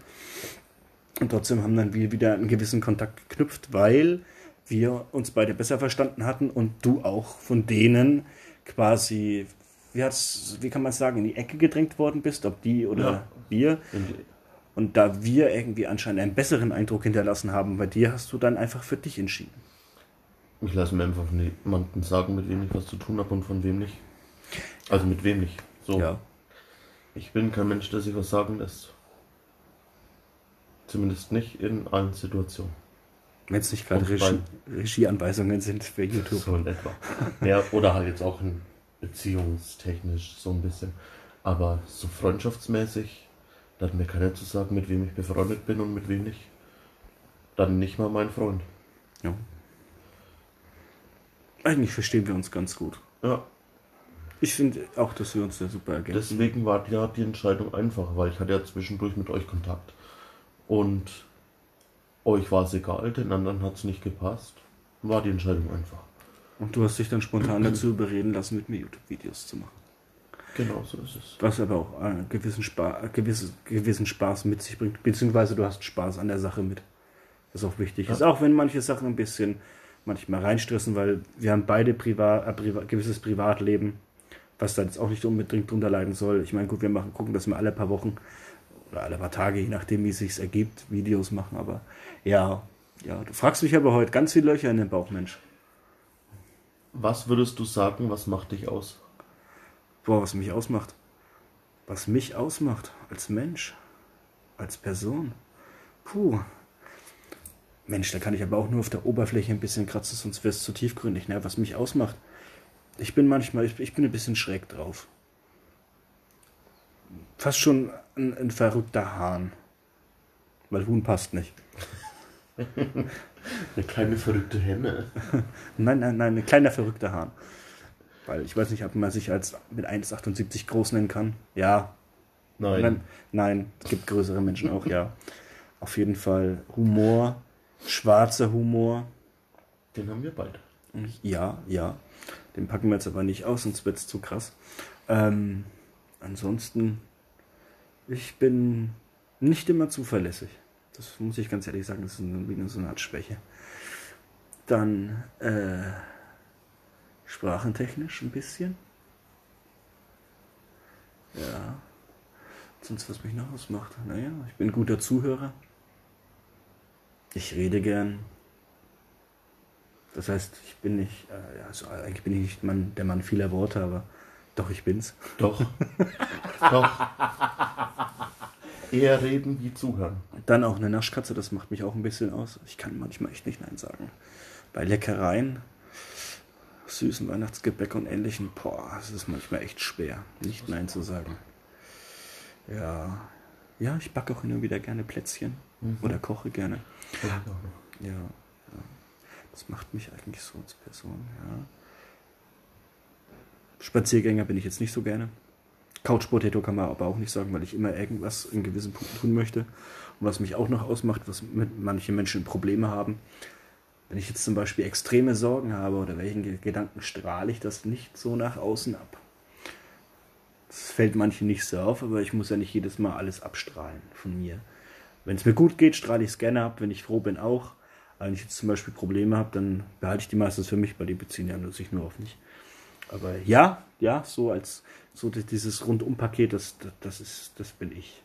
Und 1.20 1.30
trotzdem 1.30 1.62
haben 1.64 1.76
dann 1.76 1.92
wir 1.94 2.12
wieder 2.12 2.34
einen 2.34 2.46
gewissen 2.46 2.80
Kontakt 2.80 3.28
geknüpft, 3.28 3.72
weil 3.72 4.20
wir 4.68 5.06
uns 5.10 5.32
beide 5.32 5.52
besser 5.52 5.80
verstanden 5.80 6.24
hatten 6.24 6.48
und 6.48 6.74
du 6.82 7.02
auch 7.02 7.38
von 7.38 7.66
denen 7.66 8.24
quasi, 8.64 9.46
wie, 9.92 10.02
wie 10.60 10.70
kann 10.70 10.82
man 10.82 10.92
sagen, 10.92 11.18
in 11.18 11.24
die 11.24 11.36
Ecke 11.36 11.56
gedrängt 11.56 11.98
worden 11.98 12.22
bist, 12.22 12.46
ob 12.46 12.62
die 12.62 12.86
oder 12.86 13.10
ja. 13.10 13.28
wir. 13.48 13.78
Und 14.76 14.96
da 14.96 15.24
wir 15.24 15.50
irgendwie 15.50 15.88
anscheinend 15.88 16.20
einen 16.20 16.34
besseren 16.34 16.70
Eindruck 16.70 17.02
hinterlassen 17.02 17.50
haben 17.50 17.78
bei 17.78 17.86
dir, 17.86 18.12
hast 18.12 18.32
du 18.32 18.38
dann 18.38 18.56
einfach 18.56 18.84
für 18.84 18.96
dich 18.96 19.18
entschieden. 19.18 19.67
Ich 20.60 20.74
lasse 20.74 20.94
mir 20.94 21.04
einfach 21.04 21.30
niemanden 21.30 22.02
sagen, 22.02 22.34
mit 22.34 22.48
wem 22.48 22.64
ich 22.64 22.74
was 22.74 22.86
zu 22.86 22.96
tun 22.96 23.18
habe 23.18 23.32
und 23.32 23.44
von 23.44 23.62
wem 23.62 23.78
nicht. 23.78 23.96
Also 24.88 25.06
mit 25.06 25.22
wem 25.22 25.40
nicht. 25.40 25.62
So. 25.86 26.00
Ja. 26.00 26.18
Ich 27.14 27.32
bin 27.32 27.52
kein 27.52 27.68
Mensch, 27.68 27.90
der 27.90 28.00
sich 28.00 28.14
was 28.14 28.30
sagen 28.30 28.58
lässt. 28.58 28.92
Zumindest 30.86 31.32
nicht 31.32 31.60
in 31.60 31.86
allen 31.88 32.12
Situationen. 32.12 32.72
Wenn 33.48 33.60
es 33.60 33.72
nicht 33.72 33.88
gerade 33.88 34.08
Regie, 34.08 34.40
Regieanweisungen 34.70 35.60
sind 35.60 35.84
für 35.84 36.04
YouTube. 36.04 36.40
So 36.40 36.56
in 36.56 36.66
etwa. 36.66 36.90
Ja, 37.40 37.62
oder 37.72 37.94
halt 37.94 38.08
jetzt 38.08 38.22
auch 38.22 38.40
in 38.40 38.60
beziehungstechnisch 39.00 40.36
so 40.38 40.50
ein 40.50 40.62
bisschen. 40.62 40.92
Aber 41.42 41.78
so 41.86 42.08
freundschaftsmäßig, 42.08 43.26
da 43.78 43.86
hat 43.86 43.94
mir 43.94 44.04
keiner 44.04 44.34
zu 44.34 44.44
sagen, 44.44 44.74
mit 44.74 44.88
wem 44.88 45.04
ich 45.04 45.12
befreundet 45.12 45.66
bin 45.66 45.80
und 45.80 45.94
mit 45.94 46.08
wem 46.08 46.24
nicht. 46.24 46.40
Dann 47.56 47.78
nicht 47.78 47.98
mal 47.98 48.10
mein 48.10 48.30
Freund. 48.30 48.60
Ja. 49.22 49.34
Eigentlich 51.68 51.92
verstehen 51.92 52.26
wir 52.26 52.34
uns 52.34 52.50
ganz 52.50 52.76
gut. 52.76 52.98
Ja. 53.22 53.44
Ich 54.40 54.54
finde 54.54 54.86
auch, 54.96 55.12
dass 55.12 55.34
wir 55.34 55.42
uns 55.42 55.58
da 55.58 55.68
super 55.68 55.92
ergänzen. 55.92 56.38
Deswegen 56.38 56.64
war 56.64 56.88
ja 56.88 57.06
die 57.08 57.20
Entscheidung 57.20 57.74
einfach, 57.74 58.16
weil 58.16 58.30
ich 58.30 58.40
hatte 58.40 58.54
ja 58.54 58.64
zwischendurch 58.64 59.18
mit 59.18 59.28
euch 59.28 59.46
Kontakt. 59.46 59.92
Und 60.66 61.10
euch 62.24 62.50
war 62.50 62.64
es 62.64 62.72
egal, 62.72 63.12
den 63.12 63.32
anderen 63.32 63.60
hat 63.60 63.74
es 63.74 63.84
nicht 63.84 64.02
gepasst. 64.02 64.54
War 65.02 65.20
die 65.20 65.28
Entscheidung 65.28 65.70
einfach. 65.70 65.98
Und 66.58 66.74
du 66.74 66.84
hast 66.84 66.98
dich 66.98 67.10
dann 67.10 67.20
spontan 67.20 67.62
dazu 67.62 67.90
überreden 67.90 68.32
lassen, 68.32 68.56
mit 68.56 68.70
mir 68.70 68.80
YouTube-Videos 68.80 69.46
zu 69.46 69.56
machen. 69.58 69.70
Genau, 70.56 70.82
so 70.84 70.96
ist 71.02 71.16
es. 71.16 71.36
Was 71.38 71.60
aber 71.60 71.76
auch 71.76 72.00
einen 72.00 72.30
gewissen, 72.30 72.62
Spa 72.62 73.10
gewissen, 73.12 73.52
gewissen 73.66 74.06
Spaß 74.06 74.46
mit 74.46 74.62
sich 74.62 74.78
bringt. 74.78 75.02
Beziehungsweise 75.02 75.54
du 75.54 75.66
hast 75.66 75.84
Spaß 75.84 76.18
an 76.18 76.28
der 76.28 76.38
Sache 76.38 76.62
mit. 76.62 76.80
Das 77.52 77.62
ist 77.62 77.68
auch 77.68 77.78
wichtig. 77.78 78.06
Ja. 78.06 78.14
Ist 78.14 78.22
auch 78.22 78.40
wenn 78.40 78.54
manche 78.54 78.80
Sachen 78.80 79.06
ein 79.06 79.16
bisschen 79.16 79.56
manchmal 80.04 80.42
reinstressen, 80.42 80.94
weil 80.94 81.20
wir 81.38 81.52
haben 81.52 81.66
beide 81.66 81.94
privat, 81.94 82.46
äh, 82.46 82.52
privat, 82.52 82.88
gewisses 82.88 83.18
Privatleben, 83.18 83.94
was 84.58 84.74
da 84.74 84.82
jetzt 84.82 84.98
auch 84.98 85.08
nicht 85.08 85.24
unbedingt 85.24 85.70
drunter 85.70 85.90
leiden 85.90 86.14
soll. 86.14 86.42
Ich 86.42 86.52
meine, 86.52 86.66
gut, 86.66 86.82
wir 86.82 86.88
machen, 86.88 87.12
gucken, 87.14 87.34
dass 87.34 87.46
wir 87.46 87.56
alle 87.56 87.72
paar 87.72 87.88
Wochen 87.88 88.16
oder 88.90 89.02
alle 89.02 89.18
paar 89.18 89.30
Tage, 89.30 89.60
je 89.60 89.68
nachdem, 89.68 90.04
wie 90.04 90.10
es 90.10 90.18
sich 90.18 90.38
ergibt, 90.38 90.86
Videos 90.90 91.30
machen. 91.30 91.58
Aber 91.58 91.80
ja, 92.24 92.62
ja, 93.04 93.22
du 93.22 93.32
fragst 93.32 93.62
mich 93.62 93.76
aber 93.76 93.92
heute 93.92 94.10
ganz 94.10 94.32
viele 94.32 94.52
Löcher 94.52 94.70
in 94.70 94.78
den 94.78 94.88
Bauch, 94.88 95.10
Mensch. 95.10 95.38
Was 96.92 97.28
würdest 97.28 97.58
du 97.58 97.64
sagen, 97.64 98.10
was 98.10 98.26
macht 98.26 98.52
dich 98.52 98.68
aus? 98.68 99.00
Boah, 100.04 100.22
was 100.22 100.34
mich 100.34 100.52
ausmacht. 100.52 100.94
Was 101.86 102.06
mich 102.06 102.34
ausmacht 102.34 102.92
als 103.10 103.28
Mensch, 103.28 103.76
als 104.56 104.76
Person. 104.76 105.32
Puh. 106.04 106.40
Mensch, 107.88 108.12
da 108.12 108.20
kann 108.20 108.34
ich 108.34 108.42
aber 108.42 108.56
auch 108.58 108.70
nur 108.70 108.80
auf 108.80 108.90
der 108.90 109.04
Oberfläche 109.04 109.52
ein 109.52 109.60
bisschen 109.60 109.86
kratzen, 109.86 110.16
sonst 110.16 110.44
wäre 110.44 110.50
es 110.50 110.62
zu 110.62 110.72
tiefgründig. 110.72 111.26
Ne? 111.26 111.42
Was 111.42 111.58
mich 111.58 111.74
ausmacht. 111.74 112.16
Ich 112.98 113.14
bin 113.14 113.26
manchmal, 113.26 113.64
ich, 113.64 113.80
ich 113.80 113.94
bin 113.94 114.04
ein 114.04 114.12
bisschen 114.12 114.36
schräg 114.36 114.68
drauf 114.68 115.08
fast 117.38 117.58
schon 117.58 117.90
ein, 118.16 118.36
ein 118.36 118.50
verrückter 118.50 119.16
Hahn. 119.16 119.52
Weil 120.70 120.86
Huhn 120.86 121.02
passt 121.02 121.32
nicht. 121.32 121.54
eine 123.76 123.86
kleine 123.86 124.16
verrückte 124.16 124.58
Henne. 124.58 125.10
nein, 125.78 126.00
nein, 126.00 126.16
nein, 126.16 126.36
ein 126.36 126.44
kleiner 126.44 126.70
verrückter 126.70 127.12
Hahn. 127.12 127.30
Weil 128.26 128.42
ich 128.42 128.54
weiß 128.54 128.70
nicht, 128.70 128.84
ob 128.84 128.94
man 128.94 129.10
sich 129.10 129.30
als 129.30 129.56
mit 129.70 129.88
1,78 129.88 130.66
groß 130.66 130.92
nennen 130.92 131.08
kann. 131.08 131.34
Ja. 131.54 131.94
Nein. 132.58 132.82
nein. 132.82 133.00
Nein, 133.32 133.72
es 133.82 133.88
gibt 133.88 134.06
größere 134.06 134.42
Menschen 134.42 134.68
auch, 134.68 134.84
ja. 134.84 135.12
Auf 135.80 135.96
jeden 135.96 136.16
Fall 136.16 136.58
Humor, 136.76 137.40
schwarzer 137.86 138.52
Humor. 138.52 139.06
Den 139.96 140.10
haben 140.10 140.22
wir 140.22 140.34
bald. 140.34 140.58
Ja, 141.22 141.58
ja. 141.66 141.96
Den 142.56 142.66
packen 142.66 142.88
wir 142.88 142.94
jetzt 142.94 143.06
aber 143.06 143.22
nicht 143.22 143.44
aus, 143.44 143.62
sonst 143.62 143.84
wird 143.84 143.98
es 143.98 144.06
zu 144.06 144.20
krass. 144.20 144.52
Ähm, 145.08 145.64
ansonsten 146.20 147.00
ich 148.08 148.36
bin 148.36 148.94
nicht 149.38 149.68
immer 149.68 149.90
zuverlässig. 149.90 150.48
Das 150.94 151.20
muss 151.20 151.38
ich 151.38 151.50
ganz 151.50 151.66
ehrlich 151.66 151.86
sagen, 151.86 152.02
das 152.02 152.14
ist 152.14 152.20
eine, 152.20 152.68
so 152.68 152.78
eine 152.78 152.88
Art 152.88 153.00
Schwäche. 153.00 153.36
Dann 154.66 155.24
äh, 155.38 155.92
sprachentechnisch 157.26 158.22
ein 158.22 158.30
bisschen. 158.30 158.76
Ja. 161.34 161.78
Sonst 162.80 163.08
was 163.10 163.22
mich 163.22 163.34
noch 163.34 163.52
ausmacht. 163.52 163.92
Naja, 164.06 164.30
ich 164.48 164.54
bin 164.54 164.68
ein 164.68 164.72
guter 164.72 164.98
Zuhörer. 164.98 165.52
Ich 167.34 167.54
rede 167.54 167.80
gern. 167.80 168.20
Das 170.14 170.28
heißt, 170.28 170.56
ich 170.66 170.76
bin 170.76 170.96
nicht, 170.96 171.28
äh, 171.30 171.62
also 171.66 171.88
eigentlich 171.88 172.22
bin 172.22 172.32
ich 172.32 172.40
nicht 172.40 172.64
Mann, 172.64 172.92
der 172.96 173.04
Mann 173.04 173.22
vieler 173.22 173.50
Worte, 173.50 173.82
aber 173.82 174.04
doch, 174.56 174.70
ich 174.70 174.82
bin's. 174.82 175.14
Doch. 175.36 175.64
Doch. 176.60 176.90
Eher 178.90 179.22
reden 179.22 179.62
wie 179.62 179.72
zuhören. 179.72 180.16
Dann 180.46 180.64
auch 180.64 180.76
eine 180.76 180.90
Naschkatze, 180.90 181.34
das 181.34 181.52
macht 181.52 181.70
mich 181.70 181.84
auch 181.84 181.94
ein 181.94 182.02
bisschen 182.02 182.32
aus. 182.32 182.58
Ich 182.66 182.76
kann 182.78 182.98
manchmal 182.98 183.30
echt 183.30 183.46
nicht 183.46 183.60
Nein 183.60 183.76
sagen. 183.76 184.10
Bei 184.72 184.82
Leckereien, 184.82 185.60
süßen 186.86 187.28
Weihnachtsgebäck 187.28 187.94
und 187.94 188.06
ähnlichen, 188.06 188.50
boah, 188.60 188.96
es 188.98 189.10
ist 189.10 189.28
manchmal 189.28 189.62
echt 189.62 189.80
schwer, 189.80 190.24
nicht 190.40 190.68
Nein 190.68 190.88
zu 190.88 191.02
sagen. 191.02 191.36
Ja, 192.66 193.20
Ja, 193.78 193.96
ich 193.98 194.12
backe 194.12 194.34
auch 194.34 194.42
immer 194.42 194.60
wieder 194.62 194.80
gerne 194.80 195.04
Plätzchen 195.04 195.67
Mhm. 195.80 195.98
oder 196.02 196.18
koche 196.18 196.50
gerne. 196.50 196.80
Ja, 197.22 198.10
ja. 198.10 198.14
Das 199.52 199.68
macht 199.68 199.92
mich 199.94 200.10
eigentlich 200.12 200.40
so 200.40 200.58
als 200.58 200.74
Person, 200.74 201.26
ja. 201.36 201.64
Spaziergänger 203.80 204.44
bin 204.44 204.56
ich 204.56 204.64
jetzt 204.64 204.80
nicht 204.80 204.92
so 204.92 205.02
gerne. 205.02 205.28
Couch 206.04 206.28
Potato 206.30 206.60
kann 206.60 206.74
man 206.76 206.88
aber 206.88 207.06
auch 207.06 207.16
nicht 207.16 207.30
sagen, 207.30 207.52
weil 207.52 207.62
ich 207.62 207.74
immer 207.74 207.94
irgendwas 207.96 208.44
in 208.44 208.62
gewissen 208.62 208.92
Punkten 208.92 209.18
tun 209.18 209.32
möchte. 209.34 209.60
Und 209.60 210.26
was 210.26 210.40
mich 210.40 210.54
auch 210.54 210.68
noch 210.68 210.82
ausmacht, 210.82 211.22
was 211.26 211.42
mit 211.42 211.78
manche 211.80 212.12
Menschen 212.12 212.44
Probleme 212.44 212.88
haben, 212.88 213.18
wenn 214.08 214.18
ich 214.18 214.28
jetzt 214.28 214.44
zum 214.44 214.54
Beispiel 214.54 214.84
extreme 214.84 215.34
Sorgen 215.34 215.72
habe 215.72 215.96
oder 215.96 216.16
welchen 216.16 216.42
Ge- 216.42 216.58
Gedanken 216.60 217.02
strahle 217.02 217.52
ich 217.52 217.60
das 217.60 217.84
nicht 217.84 218.16
so 218.16 218.36
nach 218.36 218.56
außen 218.56 218.94
ab. 218.94 219.18
Das 220.68 220.90
fällt 220.92 221.14
manchen 221.14 221.46
nicht 221.46 221.64
so 221.64 221.78
auf, 221.80 222.02
aber 222.02 222.20
ich 222.20 222.32
muss 222.32 222.50
ja 222.50 222.56
nicht 222.56 222.72
jedes 222.74 222.98
Mal 222.98 223.16
alles 223.16 223.42
abstrahlen 223.42 224.02
von 224.12 224.40
mir. 224.40 224.60
Wenn 225.28 225.36
es 225.36 225.44
mir 225.44 225.52
gut 225.52 225.76
geht, 225.76 225.94
strahle 225.94 226.24
ich 226.24 226.30
es 226.30 226.38
gerne 226.38 226.62
ab. 226.62 226.80
Wenn 226.80 226.90
ich 226.90 227.02
froh 227.02 227.20
bin, 227.20 227.36
auch. 227.36 227.72
Wenn 228.18 228.32
ich 228.32 228.40
jetzt 228.40 228.56
zum 228.56 228.66
Beispiel 228.66 228.94
Probleme 228.94 229.36
habe, 229.36 229.50
dann 229.52 229.84
behalte 230.00 230.22
ich 230.22 230.28
die 230.28 230.36
meistens 230.36 230.68
für 230.68 230.78
mich, 230.78 230.98
weil 230.98 231.06
die 231.06 231.12
beziehen 231.12 231.48
ja 231.48 231.58
nur 231.58 231.70
sich 231.70 231.92
nur 231.92 232.06
auf 232.06 232.18
mich. 232.18 232.38
Aber 233.10 233.36
ja, 233.44 233.84
ja, 234.00 234.24
so 234.24 234.50
als 234.50 234.82
so 235.12 235.28
di- 235.28 235.42
dieses 235.44 235.86
Rundumpaket, 235.86 236.54
das, 236.54 236.78
das, 236.78 236.92
das 237.00 237.20
ist, 237.20 237.52
das 237.60 237.72
bin 237.72 237.92
ich. 237.92 238.22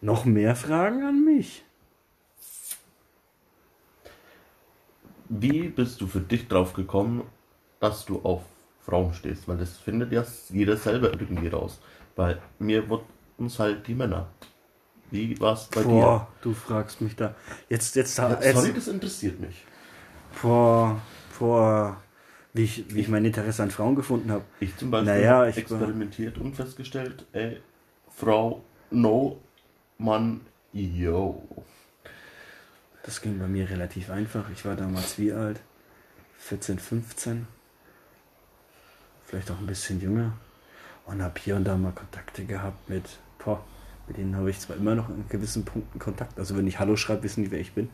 Noch 0.00 0.24
mehr 0.24 0.56
Fragen 0.56 1.04
an 1.04 1.26
mich? 1.26 1.62
Wie 5.28 5.68
bist 5.68 6.00
du 6.00 6.06
für 6.06 6.20
dich 6.20 6.48
drauf 6.48 6.72
gekommen, 6.72 7.24
dass 7.80 8.06
du 8.06 8.20
auf 8.22 8.44
Frauen 8.80 9.12
stehst? 9.12 9.46
Weil 9.46 9.58
das 9.58 9.76
findet 9.76 10.10
ja 10.10 10.24
jeder 10.48 10.78
selber 10.78 11.12
irgendwie 11.12 11.48
raus. 11.48 11.82
Weil 12.16 12.40
mir 12.58 12.88
wurden 12.88 13.04
es 13.44 13.58
halt 13.58 13.86
die 13.86 13.94
Männer. 13.94 14.30
Wie 15.10 15.38
war 15.40 15.54
es 15.54 15.64
bei 15.66 15.82
Boah, 15.82 16.28
du 16.42 16.54
fragst 16.54 17.00
mich 17.00 17.16
da. 17.16 17.34
Jetzt, 17.68 17.96
jetzt, 17.96 18.16
dir? 18.18 18.22
Ja, 18.22 18.40
jetzt 18.40 18.54
sorry, 18.56 18.72
das 18.72 18.88
interessiert 18.88 19.40
mich. 19.40 19.64
boah, 20.40 21.00
boah, 21.38 21.96
wie 22.52 22.62
ich, 22.64 22.94
wie 22.94 23.00
ich 23.00 23.08
mein 23.08 23.24
Interesse 23.24 23.62
an 23.62 23.70
Frauen 23.70 23.96
gefunden 23.96 24.30
habe. 24.30 24.44
Ich 24.60 24.76
zum 24.76 24.90
Beispiel 24.90 25.12
Naja, 25.14 25.46
ich 25.46 25.56
war- 25.56 25.78
experimentiert 25.80 26.38
und 26.38 26.54
festgestellt, 26.54 27.26
ey, 27.32 27.60
Frau, 28.08 28.62
no, 28.90 29.40
Mann, 29.98 30.42
yo. 30.72 31.42
Das 33.02 33.20
ging 33.22 33.38
bei 33.38 33.46
mir 33.46 33.68
relativ 33.68 34.10
einfach. 34.10 34.44
Ich 34.50 34.64
war 34.64 34.76
damals 34.76 35.18
wie 35.18 35.32
alt? 35.32 35.60
14, 36.38 36.78
15. 36.78 37.46
Vielleicht 39.24 39.50
auch 39.50 39.58
ein 39.58 39.66
bisschen 39.66 40.00
jünger. 40.00 40.32
Und 41.06 41.22
habe 41.22 41.40
hier 41.40 41.56
und 41.56 41.64
da 41.64 41.76
mal 41.76 41.92
Kontakte 41.92 42.44
gehabt 42.44 42.88
mit, 42.88 43.04
boah, 43.42 43.64
mit 44.10 44.18
denen 44.18 44.34
habe 44.34 44.50
ich 44.50 44.58
zwar 44.58 44.76
immer 44.76 44.96
noch 44.96 45.08
in 45.08 45.24
gewissen 45.28 45.64
Punkten 45.64 46.00
Kontakt. 46.00 46.36
Also 46.36 46.56
wenn 46.56 46.66
ich 46.66 46.80
Hallo 46.80 46.96
schreibe, 46.96 47.22
wissen 47.22 47.44
die, 47.44 47.52
wer 47.52 47.60
ich 47.60 47.74
bin. 47.74 47.88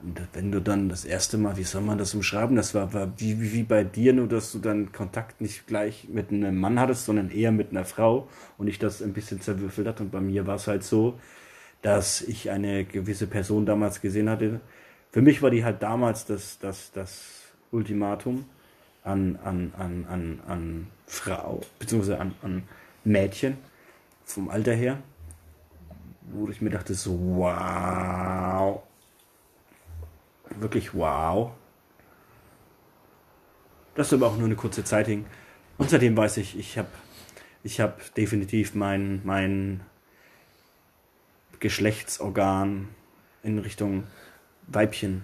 Und 0.00 0.20
wenn 0.34 0.52
du 0.52 0.60
dann 0.60 0.88
das 0.88 1.04
erste 1.04 1.36
Mal, 1.36 1.56
wie 1.56 1.64
soll 1.64 1.82
man 1.82 1.98
das 1.98 2.14
umschreiben? 2.14 2.54
Das 2.54 2.74
war, 2.74 2.92
war 2.92 3.12
wie, 3.16 3.52
wie, 3.52 3.64
bei 3.64 3.82
dir, 3.82 4.12
nur 4.12 4.28
dass 4.28 4.52
du 4.52 4.60
dann 4.60 4.92
Kontakt 4.92 5.40
nicht 5.40 5.66
gleich 5.66 6.06
mit 6.08 6.30
einem 6.30 6.56
Mann 6.56 6.78
hattest, 6.78 7.06
sondern 7.06 7.32
eher 7.32 7.50
mit 7.50 7.72
einer 7.72 7.84
Frau 7.84 8.28
und 8.56 8.68
ich 8.68 8.78
das 8.78 9.02
ein 9.02 9.14
bisschen 9.14 9.40
zerwürfelt 9.40 9.88
hat. 9.88 10.00
Und 10.00 10.12
bei 10.12 10.20
mir 10.20 10.46
war 10.46 10.56
es 10.56 10.68
halt 10.68 10.84
so, 10.84 11.18
dass 11.82 12.22
ich 12.22 12.52
eine 12.52 12.84
gewisse 12.84 13.26
Person 13.26 13.66
damals 13.66 14.00
gesehen 14.00 14.30
hatte. 14.30 14.60
Für 15.10 15.22
mich 15.22 15.42
war 15.42 15.50
die 15.50 15.64
halt 15.64 15.82
damals 15.82 16.24
das, 16.24 16.60
das, 16.60 16.92
das 16.92 17.42
Ultimatum 17.72 18.44
an, 19.02 19.40
an, 19.42 19.72
an, 19.76 20.06
an, 20.08 20.40
an 20.46 20.86
Frau, 21.08 21.62
beziehungsweise 21.80 22.20
an, 22.20 22.32
an 22.42 22.62
Mädchen 23.02 23.56
vom 24.24 24.48
Alter 24.48 24.74
her, 24.74 25.02
wo 26.22 26.48
ich 26.48 26.60
mir 26.60 26.70
dachte, 26.70 26.94
so 26.94 27.18
wow, 27.18 28.82
wirklich 30.60 30.94
wow. 30.94 31.52
Das 33.94 34.12
aber 34.12 34.26
auch 34.26 34.36
nur 34.36 34.46
eine 34.46 34.56
kurze 34.56 34.84
Zeit 34.84 35.06
hing. 35.06 35.24
Und 35.78 35.90
seitdem 35.90 36.16
weiß 36.16 36.38
ich, 36.38 36.58
ich 36.58 36.78
habe 36.78 36.88
ich 37.62 37.80
hab 37.80 38.14
definitiv 38.14 38.74
mein, 38.74 39.20
mein 39.24 39.80
Geschlechtsorgan 41.60 42.88
in 43.42 43.58
Richtung 43.58 44.04
Weibchen. 44.66 45.22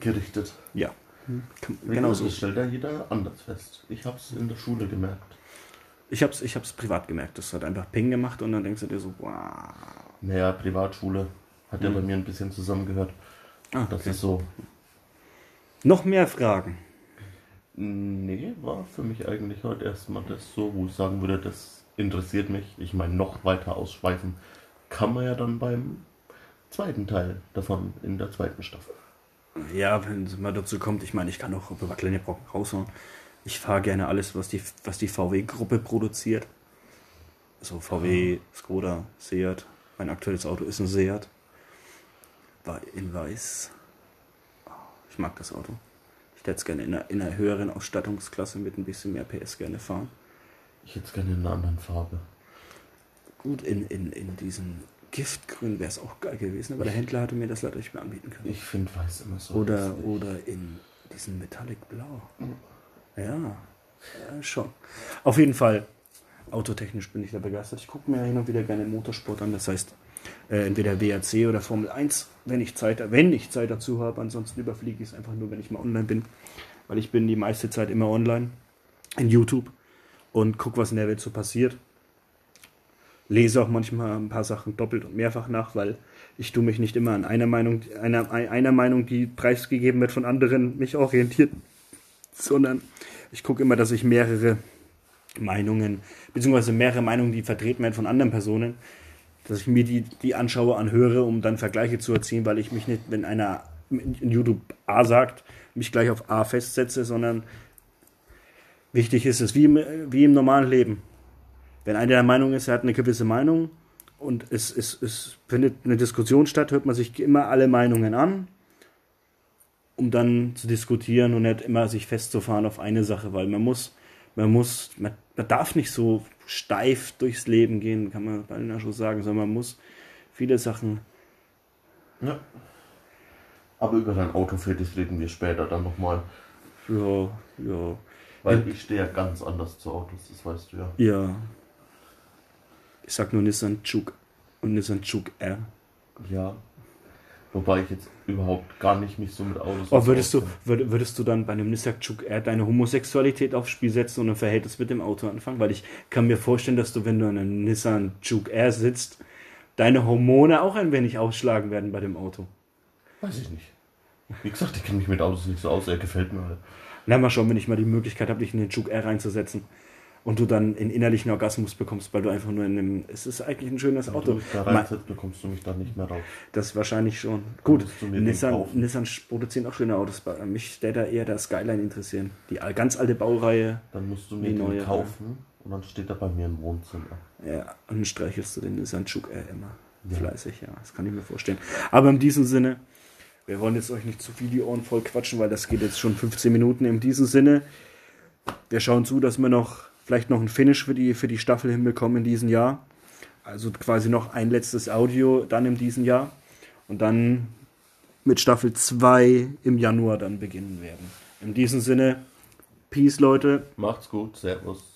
Gerichtet. 0.00 0.52
Ja. 0.74 0.94
Genau 1.26 1.78
Genau 1.86 2.14
so. 2.14 2.26
Das 2.26 2.36
stellt 2.36 2.56
ja 2.56 2.64
jeder 2.64 3.06
anders 3.10 3.40
fest. 3.42 3.84
Ich 3.88 4.04
habe 4.04 4.16
es 4.16 4.32
in 4.32 4.48
der 4.48 4.56
Schule 4.56 4.86
gemerkt. 4.86 5.36
Ich 6.08 6.22
hab's, 6.22 6.40
ich 6.42 6.54
hab's 6.56 6.72
privat 6.72 7.08
gemerkt. 7.08 7.38
Das 7.38 7.52
hat 7.52 7.64
einfach 7.64 7.90
Ping 7.90 8.10
gemacht 8.10 8.42
und 8.42 8.52
dann 8.52 8.62
denkst 8.62 8.80
du 8.82 8.86
dir 8.86 9.00
so, 9.00 9.12
wow. 9.18 9.32
Naja, 10.20 10.52
Privatschule 10.52 11.26
hat 11.70 11.82
ja 11.82 11.90
bei 11.90 12.00
mir 12.00 12.14
ein 12.14 12.24
bisschen 12.24 12.52
zusammengehört. 12.52 13.10
Ah, 13.74 13.86
Das 13.90 14.00
okay. 14.02 14.10
ist 14.10 14.20
so. 14.20 14.42
Noch 15.82 16.04
mehr 16.04 16.26
Fragen. 16.26 16.78
Nee, 17.74 18.54
war 18.62 18.84
für 18.86 19.02
mich 19.02 19.28
eigentlich 19.28 19.62
heute 19.64 19.84
erstmal 19.84 20.22
das 20.28 20.54
so, 20.54 20.72
wo 20.74 20.86
ich 20.86 20.94
sagen 20.94 21.20
würde, 21.20 21.38
das 21.38 21.84
interessiert 21.96 22.48
mich. 22.48 22.64
Ich 22.78 22.94
meine, 22.94 23.14
noch 23.14 23.44
weiter 23.44 23.76
ausschweifen 23.76 24.34
kann 24.88 25.12
man 25.12 25.24
ja 25.24 25.34
dann 25.34 25.58
beim 25.58 25.98
zweiten 26.70 27.06
Teil 27.06 27.42
davon 27.52 27.92
in 28.02 28.18
der 28.18 28.30
zweiten 28.30 28.62
Staffel. 28.62 28.94
Ja, 29.74 30.04
wenn 30.08 30.24
es 30.24 30.38
mal 30.38 30.52
dazu 30.52 30.78
kommt, 30.78 31.02
ich 31.02 31.14
meine, 31.14 31.30
ich 31.30 31.38
kann 31.38 31.52
auch 31.54 31.70
über 31.70 31.94
kleine 31.94 32.18
Brocken 32.18 32.46
raushauen. 32.52 32.86
Ich 33.46 33.60
fahre 33.60 33.80
gerne 33.80 34.08
alles, 34.08 34.34
was 34.34 34.48
die, 34.48 34.60
was 34.82 34.98
die 34.98 35.06
VW-Gruppe 35.06 35.78
produziert. 35.78 36.48
Also 37.60 37.78
VW, 37.78 38.40
Skoda, 38.52 39.04
Seat. 39.18 39.64
Mein 39.98 40.10
aktuelles 40.10 40.44
Auto 40.44 40.64
ist 40.64 40.80
ein 40.80 40.88
Seat. 40.88 41.28
War 42.64 42.80
in 42.94 43.14
weiß. 43.14 43.70
Ich 45.10 45.18
mag 45.20 45.36
das 45.36 45.52
Auto. 45.52 45.74
Ich 46.34 46.40
hätte 46.40 46.58
es 46.58 46.64
gerne 46.64 46.82
in 46.82 46.92
einer, 46.92 47.08
in 47.08 47.22
einer 47.22 47.36
höheren 47.36 47.70
Ausstattungsklasse 47.70 48.58
mit 48.58 48.78
ein 48.78 48.84
bisschen 48.84 49.12
mehr 49.12 49.22
PS 49.22 49.58
gerne 49.58 49.78
fahren. 49.78 50.10
Ich 50.84 50.96
hätte 50.96 51.06
es 51.06 51.12
gerne 51.12 51.30
in 51.30 51.38
einer 51.38 51.52
anderen 51.52 51.78
Farbe. 51.78 52.18
Gut, 53.38 53.62
in, 53.62 53.86
in, 53.86 54.10
in 54.10 54.36
diesem 54.36 54.80
Giftgrün 55.12 55.78
wäre 55.78 55.88
es 55.88 56.00
auch 56.00 56.18
geil 56.20 56.36
gewesen, 56.36 56.72
aber 56.74 56.82
der 56.82 56.94
Händler 56.94 57.20
hatte 57.20 57.36
mir 57.36 57.46
das 57.46 57.62
leider 57.62 57.76
nicht 57.76 57.94
mehr 57.94 58.02
anbieten 58.02 58.28
können. 58.28 58.50
Ich 58.50 58.60
finde 58.64 58.90
weiß 58.92 59.20
immer 59.20 59.38
so. 59.38 59.54
Oder, 59.54 59.96
oder 60.02 60.44
in 60.48 60.80
diesem 61.12 61.38
Metallic 61.38 61.88
Blau. 61.88 62.22
Ja, 63.16 63.24
ja, 63.24 64.42
schon. 64.42 64.68
Auf 65.24 65.38
jeden 65.38 65.54
Fall, 65.54 65.86
autotechnisch 66.50 67.10
bin 67.10 67.24
ich 67.24 67.30
da 67.30 67.38
begeistert. 67.38 67.80
Ich 67.80 67.86
gucke 67.86 68.10
mir 68.10 68.22
hin 68.22 68.36
und 68.36 68.46
wieder 68.46 68.62
gerne 68.62 68.84
Motorsport 68.84 69.40
an. 69.42 69.52
Das 69.52 69.68
heißt, 69.68 69.94
äh, 70.50 70.66
entweder 70.66 71.00
WRC 71.00 71.48
oder 71.48 71.60
Formel 71.60 71.90
1, 71.90 72.28
wenn 72.44 72.60
ich 72.60 72.74
Zeit, 72.74 73.10
wenn 73.10 73.32
ich 73.32 73.50
Zeit 73.50 73.70
dazu 73.70 74.00
habe. 74.00 74.20
Ansonsten 74.20 74.60
überfliege 74.60 75.02
ich 75.02 75.10
es 75.10 75.14
einfach 75.14 75.34
nur, 75.34 75.50
wenn 75.50 75.60
ich 75.60 75.70
mal 75.70 75.80
online 75.80 76.04
bin. 76.04 76.24
Weil 76.88 76.98
ich 76.98 77.10
bin 77.10 77.26
die 77.26 77.36
meiste 77.36 77.70
Zeit 77.70 77.90
immer 77.90 78.08
online 78.08 78.50
in 79.16 79.28
YouTube 79.28 79.70
und 80.32 80.58
gucke, 80.58 80.76
was 80.76 80.90
in 80.90 80.98
der 80.98 81.08
Welt 81.08 81.20
so 81.20 81.30
passiert. 81.30 81.76
Lese 83.28 83.60
auch 83.60 83.68
manchmal 83.68 84.16
ein 84.16 84.28
paar 84.28 84.44
Sachen 84.44 84.76
doppelt 84.76 85.04
und 85.04 85.16
mehrfach 85.16 85.48
nach, 85.48 85.74
weil 85.74 85.96
ich 86.38 86.52
tu 86.52 86.62
mich 86.62 86.78
nicht 86.78 86.94
immer 86.94 87.12
an 87.12 87.24
einer 87.24 87.46
Meinung, 87.46 87.80
einer, 88.00 88.30
einer 88.30 88.70
Meinung, 88.70 89.06
die 89.06 89.26
preisgegeben 89.26 90.00
wird 90.00 90.12
von 90.12 90.24
anderen, 90.24 90.78
mich 90.78 90.94
orientiert, 90.94 91.50
sondern 92.38 92.82
ich 93.32 93.42
gucke 93.42 93.62
immer, 93.62 93.76
dass 93.76 93.90
ich 93.90 94.04
mehrere 94.04 94.58
Meinungen, 95.38 96.00
beziehungsweise 96.32 96.72
mehrere 96.72 97.02
Meinungen, 97.02 97.32
die 97.32 97.42
vertreten 97.42 97.82
werden 97.82 97.94
von 97.94 98.06
anderen 98.06 98.30
Personen, 98.30 98.74
dass 99.48 99.60
ich 99.60 99.66
mir 99.66 99.84
die, 99.84 100.02
die 100.22 100.34
anschaue, 100.34 100.76
anhöre, 100.76 101.22
um 101.22 101.40
dann 101.40 101.58
Vergleiche 101.58 101.98
zu 101.98 102.12
erzielen, 102.12 102.44
weil 102.46 102.58
ich 102.58 102.72
mich 102.72 102.88
nicht, 102.88 103.02
wenn 103.08 103.24
einer 103.24 103.64
in 103.90 104.30
YouTube 104.30 104.60
A 104.86 105.04
sagt, 105.04 105.44
mich 105.74 105.92
gleich 105.92 106.10
auf 106.10 106.28
A 106.30 106.44
festsetze, 106.44 107.04
sondern 107.04 107.44
wichtig 108.92 109.26
ist 109.26 109.40
es, 109.40 109.54
wie 109.54 109.64
im, 109.64 109.78
wie 110.10 110.24
im 110.24 110.32
normalen 110.32 110.68
Leben. 110.68 111.02
Wenn 111.84 111.94
einer 111.94 112.08
der 112.08 112.22
Meinung 112.24 112.52
ist, 112.52 112.66
er 112.66 112.74
hat 112.74 112.82
eine 112.82 112.94
gewisse 112.94 113.24
Meinung 113.24 113.70
und 114.18 114.46
es, 114.50 114.76
es, 114.76 115.00
es 115.00 115.36
findet 115.46 115.74
eine 115.84 115.96
Diskussion 115.96 116.46
statt, 116.46 116.72
hört 116.72 116.86
man 116.86 116.96
sich 116.96 117.20
immer 117.20 117.46
alle 117.46 117.68
Meinungen 117.68 118.14
an, 118.14 118.48
um 119.96 120.10
dann 120.10 120.54
zu 120.56 120.66
diskutieren 120.66 121.34
und 121.34 121.42
nicht 121.42 121.62
immer 121.62 121.88
sich 121.88 122.06
festzufahren 122.06 122.66
auf 122.66 122.78
eine 122.78 123.04
Sache, 123.04 123.32
weil 123.32 123.46
man 123.46 123.62
muss, 123.62 123.94
man 124.34 124.50
muss, 124.52 124.90
man, 124.98 125.14
man 125.36 125.48
darf 125.48 125.74
nicht 125.74 125.90
so 125.90 126.24
steif 126.46 127.12
durchs 127.12 127.46
Leben 127.46 127.80
gehen, 127.80 128.10
kann 128.10 128.24
man 128.24 128.46
bei 128.46 128.56
den 128.56 128.78
schon 128.80 128.92
sagen, 128.92 129.22
sondern 129.22 129.48
man 129.48 129.54
muss 129.54 129.78
viele 130.32 130.58
Sachen, 130.58 131.00
Ja. 132.20 132.38
Aber 133.78 133.98
über 133.98 134.14
dein 134.14 134.34
Autofetisch 134.34 134.96
reden 134.96 135.20
wir 135.20 135.28
später 135.28 135.66
dann 135.66 135.82
nochmal. 135.82 136.22
ja, 136.88 137.28
ja, 137.58 137.98
Weil 138.42 138.66
ich 138.68 138.82
stehe 138.82 139.00
ja 139.00 139.06
ganz 139.06 139.42
anders 139.42 139.78
zu 139.78 139.92
Autos, 139.92 140.28
das 140.28 140.44
weißt 140.44 140.72
du 140.72 140.76
ja. 140.78 140.92
ja. 140.96 141.36
Ich 143.02 143.12
sag 143.12 143.32
nur 143.32 143.42
Nissan 143.42 143.80
Juke 143.84 144.12
und 144.62 144.74
Nissan 144.74 145.00
Juke 145.02 145.30
R. 145.38 145.58
Ja. 146.30 146.56
Wobei 147.52 147.82
ich 147.82 147.90
jetzt 147.90 148.10
überhaupt 148.26 148.78
gar 148.80 149.00
nicht 149.00 149.18
mich 149.18 149.32
so 149.32 149.44
mit 149.44 149.58
Autos 149.58 149.88
Oh, 149.90 150.06
würdest, 150.06 150.34
du, 150.34 150.42
würd, 150.64 150.90
würdest 150.90 151.18
du 151.18 151.24
dann 151.24 151.46
bei 151.46 151.52
einem 151.52 151.70
Nissan 151.70 151.94
Juke 152.00 152.26
Air 152.26 152.40
deine 152.40 152.66
Homosexualität 152.66 153.54
aufs 153.54 153.70
Spiel 153.70 153.90
setzen 153.90 154.20
und 154.20 154.30
ein 154.30 154.36
Verhältnis 154.36 154.78
mit 154.78 154.90
dem 154.90 155.00
Auto 155.00 155.28
anfangen? 155.28 155.58
Weil 155.58 155.70
ich 155.70 155.84
kann 156.10 156.26
mir 156.26 156.36
vorstellen, 156.36 156.76
dass 156.76 156.92
du, 156.92 157.04
wenn 157.04 157.18
du 157.18 157.28
in 157.28 157.38
einem 157.38 157.64
Nissan 157.64 158.12
Juke 158.22 158.50
Air 158.50 158.72
sitzt, 158.72 159.18
deine 159.76 160.04
Hormone 160.06 160.60
auch 160.62 160.76
ein 160.76 160.92
wenig 160.92 161.18
ausschlagen 161.18 161.70
werden 161.70 161.92
bei 161.92 162.00
dem 162.00 162.16
Auto. 162.16 162.46
Weiß 163.20 163.38
ich 163.38 163.50
nicht. 163.50 163.72
Wie 164.42 164.50
gesagt, 164.50 164.76
ich 164.76 164.84
kenne 164.84 164.98
mich 164.98 165.08
mit 165.08 165.22
Autos 165.22 165.46
nicht 165.46 165.60
so 165.60 165.70
aus, 165.70 165.88
er 165.88 165.98
gefällt 165.98 166.32
mir 166.32 166.44
halt. 166.44 166.58
Na, 167.06 167.16
mal 167.16 167.30
schauen, 167.30 167.48
wenn 167.48 167.56
ich 167.56 167.68
mal 167.68 167.76
die 167.76 167.84
Möglichkeit 167.84 168.28
habe, 168.28 168.40
dich 168.40 168.52
in 168.52 168.60
den 168.60 168.70
Juke 168.70 168.90
Air 168.90 169.04
reinzusetzen 169.04 169.62
und 170.26 170.40
du 170.40 170.44
dann 170.44 170.76
einen 170.76 170.90
innerlichen 170.90 171.30
Orgasmus 171.30 171.76
bekommst, 171.76 172.12
weil 172.12 172.20
du 172.20 172.30
einfach 172.30 172.50
nur 172.50 172.64
in 172.64 172.76
einem. 172.76 173.04
Es 173.06 173.28
ist 173.28 173.42
eigentlich 173.42 173.70
ein 173.70 173.78
schönes 173.78 174.08
Wenn 174.08 174.14
du 174.14 174.18
Auto. 174.18 174.34
mich 174.34 174.44
da 174.52 174.62
reinsetzt, 174.62 175.06
bekommst 175.06 175.44
du 175.44 175.48
mich 175.48 175.62
dann 175.62 175.78
nicht 175.78 175.96
mehr 175.96 176.06
raus. 176.06 176.20
Das 176.50 176.74
wahrscheinlich 176.74 177.20
schon. 177.20 177.44
Gut, 177.62 177.86
Nissan. 178.02 178.64
Nissan 178.74 179.06
produzieren 179.28 179.66
auch 179.66 179.74
schöne 179.74 179.96
Autos. 179.96 180.22
Mich 180.44 180.80
der 180.80 180.92
da 180.92 181.04
eher 181.04 181.24
der 181.24 181.38
Skyline 181.38 181.80
interessieren. 181.80 182.32
Die 182.50 182.56
ganz 182.74 182.98
alte 182.98 183.14
Baureihe. 183.14 183.80
Dann 183.92 184.08
musst 184.08 184.28
du 184.32 184.36
mir 184.36 184.48
den 184.48 184.58
neue, 184.58 184.82
kaufen 184.82 185.38
und 185.62 185.70
dann 185.70 185.84
steht 185.84 186.10
er 186.10 186.16
bei 186.16 186.28
mir 186.28 186.46
im 186.46 186.60
Wohnzimmer. 186.60 187.04
Ja, 187.46 187.76
und 187.86 187.98
dann 187.98 188.04
streichelst 188.04 188.56
du 188.56 188.62
den 188.62 188.74
Nissan 188.74 189.04
Juke 189.06 189.30
Air 189.32 189.44
immer. 189.48 189.70
Ja. 190.10 190.16
Fleißig, 190.16 190.60
ja. 190.60 190.68
Das 190.80 190.92
kann 190.92 191.06
ich 191.06 191.12
mir 191.12 191.22
vorstellen. 191.22 191.58
Aber 191.92 192.10
in 192.10 192.18
diesem 192.18 192.42
Sinne, 192.44 192.80
wir 193.46 193.60
wollen 193.60 193.76
jetzt 193.76 193.92
euch 193.92 194.04
nicht 194.04 194.20
zu 194.20 194.32
viel 194.32 194.48
die 194.48 194.60
Ohren 194.60 194.82
voll 194.82 195.02
quatschen, 195.02 195.38
weil 195.38 195.50
das 195.50 195.68
geht 195.68 195.82
jetzt 195.82 196.00
schon 196.00 196.16
15 196.16 196.52
Minuten. 196.52 196.84
In 196.84 196.98
diesem 196.98 197.26
Sinne, 197.26 197.62
wir 198.70 198.80
schauen 198.80 199.04
zu, 199.04 199.20
dass 199.20 199.38
wir 199.38 199.48
noch 199.48 199.86
vielleicht 200.06 200.30
noch 200.30 200.40
ein 200.40 200.48
Finish 200.48 200.84
für 200.84 200.94
die, 200.94 201.14
für 201.14 201.26
die 201.26 201.36
Staffel 201.36 201.70
hinbekommen 201.70 202.18
in 202.18 202.24
diesem 202.24 202.48
Jahr. 202.48 202.86
Also 203.42 203.72
quasi 203.72 204.08
noch 204.08 204.32
ein 204.32 204.50
letztes 204.50 204.88
Audio 204.88 205.44
dann 205.44 205.66
in 205.66 205.76
diesem 205.76 206.04
Jahr. 206.04 206.30
Und 206.86 207.02
dann 207.02 207.48
mit 208.24 208.38
Staffel 208.38 208.72
2 208.72 209.48
im 209.64 209.78
Januar 209.78 210.16
dann 210.16 210.38
beginnen 210.38 210.80
werden. 210.80 211.10
In 211.40 211.54
diesem 211.54 211.80
Sinne, 211.80 212.22
Peace, 212.88 213.18
Leute. 213.18 213.64
Macht's 213.76 214.08
gut, 214.08 214.36
Servus. 214.36 214.95